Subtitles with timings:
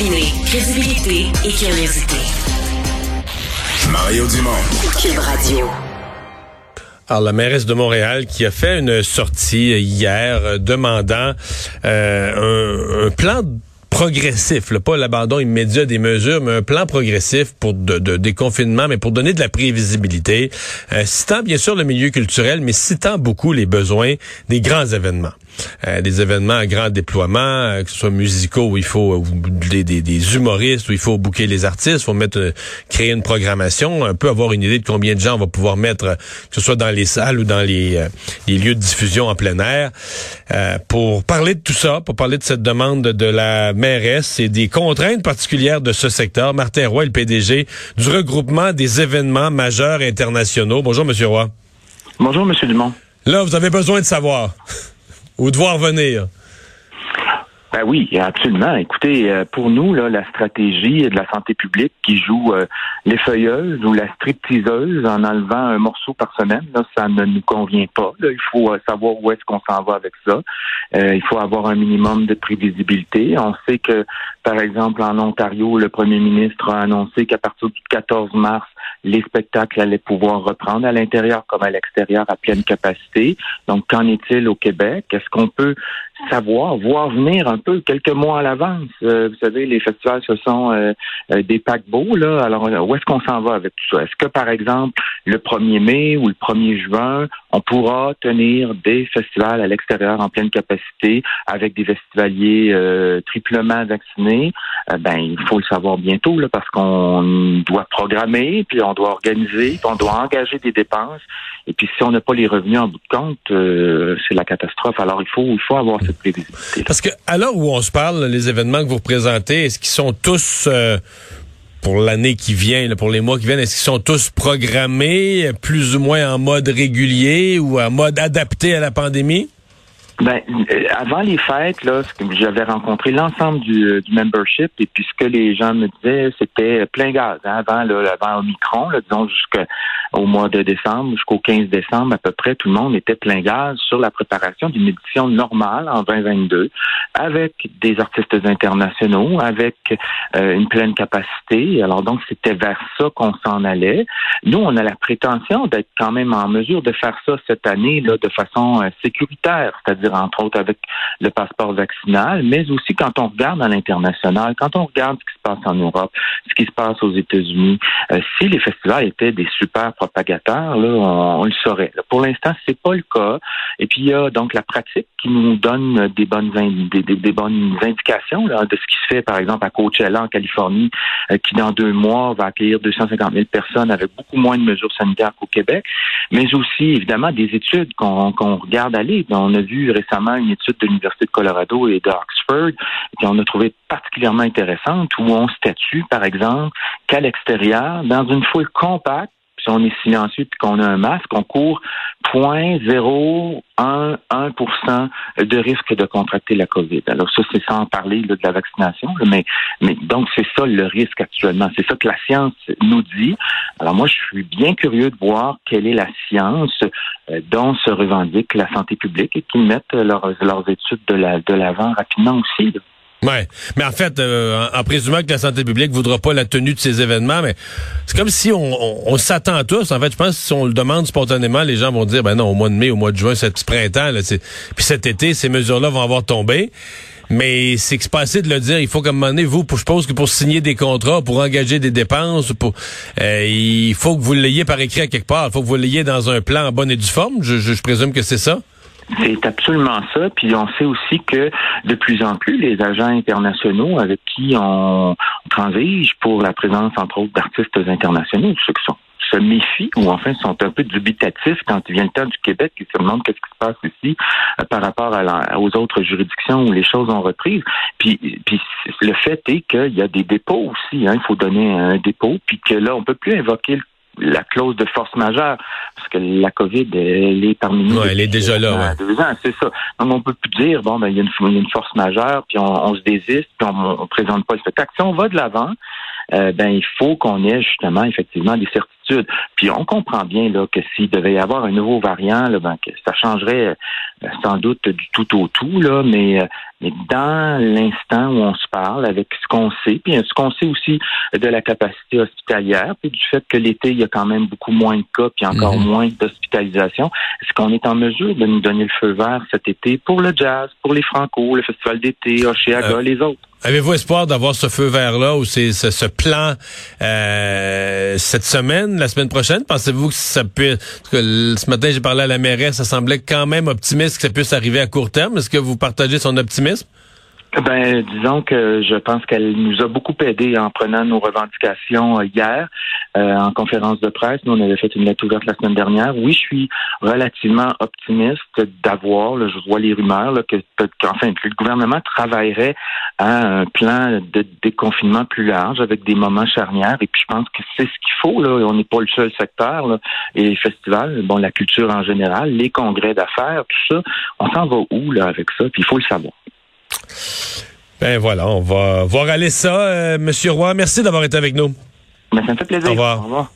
[0.00, 2.16] Combiner crédibilité et curiosité.
[3.92, 4.50] Mario Dumont.
[4.98, 5.68] Cube Radio.
[7.06, 11.32] Alors, la mairesse de Montréal qui a fait une sortie hier euh, demandant
[11.84, 13.42] euh, un, un plan
[13.90, 18.88] progressif, là, pas l'abandon immédiat des mesures, mais un plan progressif pour de, de déconfinement,
[18.88, 20.50] mais pour donner de la prévisibilité,
[20.92, 24.14] euh, citant bien sûr le milieu culturel, mais citant beaucoup les besoins
[24.48, 25.34] des grands événements.
[25.86, 29.22] Euh, des événements à grand déploiement, euh, que ce soit musicaux où il faut euh,
[29.70, 32.52] des, des, des, humoristes, où il faut bouquer les artistes, faut mettre
[32.88, 35.76] créer une programmation, un peu avoir une idée de combien de gens on va pouvoir
[35.76, 38.06] mettre, que ce soit dans les salles ou dans les,
[38.46, 39.90] les lieux de diffusion en plein air.
[40.88, 44.68] pour parler de tout ça, pour parler de cette demande de la mairesse et des
[44.68, 50.82] contraintes particulières de ce secteur, Martin Roy, le PDG du regroupement des événements majeurs internationaux.
[50.82, 51.48] Bonjour, Monsieur Roy.
[52.18, 52.92] Bonjour, Monsieur Dumont.
[53.26, 54.54] Là, vous avez besoin de savoir
[55.40, 56.28] ou devoir venir?
[57.72, 58.74] Ben oui, absolument.
[58.74, 62.66] Écoutez, euh, pour nous, là, la stratégie de la santé publique qui joue euh,
[63.06, 67.42] les feuilleuses ou la stripteaseuse en enlevant un morceau par semaine, là, ça ne nous
[67.42, 68.12] convient pas.
[68.20, 70.40] Il faut euh, savoir où est-ce qu'on s'en va avec ça.
[70.94, 73.36] il faut avoir un minimum de prévisibilité.
[73.38, 74.04] On sait que,
[74.42, 78.66] par exemple, en Ontario, le premier ministre a annoncé qu'à partir du 14 mars,
[79.04, 83.36] les spectacles allaient pouvoir reprendre à l'intérieur comme à l'extérieur à pleine capacité.
[83.68, 85.06] Donc, qu'en est-il au Québec?
[85.12, 85.74] Est-ce qu'on peut
[86.28, 88.88] savoir, voir venir un peu quelques mois à l'avance?
[89.02, 90.92] Euh, vous savez, les festivals, ce sont euh,
[91.32, 92.40] euh, des paquebots, là.
[92.42, 94.02] Alors, où est-ce qu'on s'en va avec tout ça?
[94.02, 99.06] Est-ce que, par exemple, le 1er mai ou le 1er juin, on pourra tenir des
[99.06, 102.74] festivals à l'extérieur en pleine capacité avec des festivaliers
[103.26, 104.52] triplement vaccinés?
[104.98, 109.70] ben, il faut le savoir bientôt, là, parce qu'on doit programmer, puis on doit organiser,
[109.70, 111.20] puis on doit engager des dépenses.
[111.66, 114.98] Et puis, si on n'a pas les revenus en bout de compte, c'est la catastrophe.
[114.98, 116.84] Alors, il faut, il faut avoir cette prévisibilité.
[116.84, 119.88] Parce que, à l'heure où on se parle, les événements que vous représentez, est-ce qu'ils
[119.88, 120.68] sont tous
[121.80, 125.96] pour l'année qui vient, pour les mois qui viennent, est-ce qu'ils sont tous programmés plus
[125.96, 129.48] ou moins en mode régulier ou en mode adapté à la pandémie?
[130.20, 135.06] Ben, euh, avant les fêtes, là, j'avais rencontré l'ensemble du, euh, du, membership et puis
[135.08, 137.38] ce que les gens me disaient, c'était plein gaz.
[137.44, 142.18] Hein, avant, là, avant Omicron, là, disons jusqu'au mois de décembre, jusqu'au 15 décembre, à
[142.18, 146.02] peu près, tout le monde était plein gaz sur la préparation d'une édition normale en
[146.02, 146.70] 2022,
[147.14, 149.76] avec des artistes internationaux, avec
[150.36, 151.82] euh, une pleine capacité.
[151.82, 154.04] Alors donc, c'était vers ça qu'on s'en allait.
[154.44, 158.02] Nous, on a la prétention d'être quand même en mesure de faire ça cette année
[158.02, 160.78] là, de façon sécuritaire, c'est-à-dire entre autres avec
[161.20, 165.38] le passeport vaccinal, mais aussi quand on regarde à l'international, quand on regarde ce qui
[165.38, 166.10] se passe en Europe,
[166.48, 167.78] ce qui se passe aux États-Unis,
[168.12, 171.92] euh, si les festivals étaient des super propagateurs, là, on, le saurait.
[172.08, 173.38] pour l'instant, c'est pas le cas.
[173.78, 177.76] Et puis il y a donc la pratique qui nous donne des bonnes des, bonnes
[177.82, 180.90] indications de ce qui se fait, par exemple, à Coachella en Californie,
[181.30, 184.92] euh, qui dans deux mois va accueillir 250 000 personnes avec beaucoup moins de mesures
[184.92, 185.84] sanitaires qu'au Québec,
[186.30, 189.26] mais aussi évidemment des études qu'on regarde aller.
[189.30, 192.70] On a vu récemment une étude de l'Université de Colorado et d'Oxford
[193.18, 196.76] qu'on a trouvé particulièrement intéressante où on statue, par exemple,
[197.06, 199.32] qu'à l'extérieur, dans une foule compacte,
[199.62, 201.82] si on est silencieux et qu'on a un masque, on court
[202.34, 205.08] 0.011%
[205.38, 207.02] de risque de contracter la COVID.
[207.08, 209.44] Alors ça, c'est sans parler de la vaccination, mais,
[209.80, 211.70] mais donc c'est ça le risque actuellement.
[211.76, 213.36] C'est ça que la science nous dit.
[213.78, 216.78] Alors moi, je suis bien curieux de voir quelle est la science
[217.30, 221.88] euh, dont se revendique la santé publique et qu'ils mettent leurs, leurs études de l'avant
[221.88, 222.72] la, de rapidement aussi.
[223.22, 226.72] Ouais, mais en fait, euh, en, présumant que la santé publique voudra pas la tenue
[226.72, 227.54] de ces événements, mais
[228.06, 229.92] c'est comme si on, s'attend à tous.
[229.92, 232.34] En fait, je pense que si on le demande spontanément, les gens vont dire, ben
[232.34, 235.34] non, au mois de mai, au mois de juin, cet printemps, là, puis cet été,
[235.34, 236.72] ces mesures-là vont avoir tombé.
[237.28, 238.80] Mais c'est que c'est pas de le dire.
[238.80, 241.78] Il faut comme moment donné, vous, je pense que pour signer des contrats, pour engager
[241.78, 242.74] des dépenses, pour
[243.20, 245.46] euh, il faut que vous l'ayez par écrit à quelque part.
[245.46, 247.34] Il faut que vous l'ayez dans un plan en bonne et due forme.
[247.42, 248.60] Je, je présume que c'est ça.
[249.18, 250.30] C'est absolument ça.
[250.30, 251.50] Puis on sait aussi que
[251.84, 255.16] de plus en plus, les agents internationaux avec qui on
[255.50, 258.96] transige pour la présence, entre autres, d'artistes internationaux, ceux qui sont
[259.30, 262.72] se méfient ou enfin sont un peu dubitatifs quand il vient le temps du Québec
[262.78, 264.16] ils se demandent qu'est-ce qui se passe ici
[264.60, 267.62] euh, par rapport à aux autres juridictions où les choses ont repris.
[267.98, 268.60] Puis, puis
[269.02, 271.06] le fait est qu'il y a des dépôts aussi.
[271.06, 273.82] Hein, il faut donner un dépôt, puis que là on peut plus invoquer le
[274.20, 275.56] la clause de force majeure,
[275.96, 277.98] parce que la COVID, elle est parmi nous.
[277.98, 278.94] Ouais, elle est déjà là.
[278.96, 279.24] Ouais.
[279.42, 279.70] c'est ça.
[279.98, 282.94] Donc, on peut plus dire, bon, ben, il y, a une force majeure, puis on,
[282.94, 284.92] se désiste, puis on, on présente pas le spectacle.
[284.94, 285.70] Si on va de l'avant,
[286.32, 289.26] euh, ben il faut qu'on ait justement effectivement des certitudes.
[289.56, 292.76] Puis on comprend bien là que s'il devait y avoir un nouveau variant, là, ben,
[292.84, 293.74] que ça changerait
[294.22, 296.38] euh, sans doute du tout au tout là, mais,
[296.80, 300.66] mais dans l'instant où on se parle, avec ce qu'on sait, puis ce qu'on sait
[300.66, 301.00] aussi
[301.32, 304.72] de la capacité hospitalière, puis du fait que l'été il y a quand même beaucoup
[304.72, 305.86] moins de cas, puis encore Mhm.
[305.86, 307.10] moins d'hospitalisation,
[307.42, 310.32] est-ce qu'on est en mesure de nous donner le feu vert cet été pour le
[310.36, 313.40] jazz, pour les Franco, le festival d'été, Oshéaga, Euh, les autres?
[313.62, 316.54] Avez-vous espoir d'avoir ce feu vert-là ou ce, ce plan
[317.02, 319.64] euh, cette semaine, la semaine prochaine?
[319.66, 320.78] Pensez-vous que ça peut...
[320.78, 324.22] parce que ce matin, j'ai parlé à la mairesse, ça semblait quand même optimiste que
[324.22, 325.36] ça puisse arriver à court terme.
[325.36, 326.86] Est-ce que vous partagez son optimisme?
[327.64, 332.24] Ben, disons que je pense qu'elle nous a beaucoup aidé en prenant nos revendications euh,
[332.24, 332.68] hier
[333.16, 334.40] euh, en conférence de presse.
[334.44, 336.16] Nous, on avait fait une lettre ouverte la semaine dernière.
[336.16, 336.68] Oui, je suis
[337.00, 338.40] relativement optimiste
[338.84, 340.56] d'avoir, je vois les rumeurs, là, que,
[341.04, 342.74] enfin, que le gouvernement travaillerait
[343.18, 346.98] à un plan de déconfinement plus large avec des moments charnières.
[347.00, 348.44] Et puis, je pense que c'est ce qu'il faut.
[348.44, 349.98] On n'est pas le seul secteur.
[350.34, 354.02] Et les festivals, bon, la culture en général, les congrès d'affaires, tout ça,
[354.38, 355.64] on s'en va où là avec ça?
[355.72, 356.32] Puis il faut le savoir.
[358.00, 359.78] Ben voilà, on va voir aller ça.
[359.80, 361.74] Euh, Monsieur Roy, merci d'avoir été avec nous.
[362.32, 362.88] Mais ça me fait plaisir.
[362.88, 363.18] Au revoir.
[363.18, 363.52] Au revoir.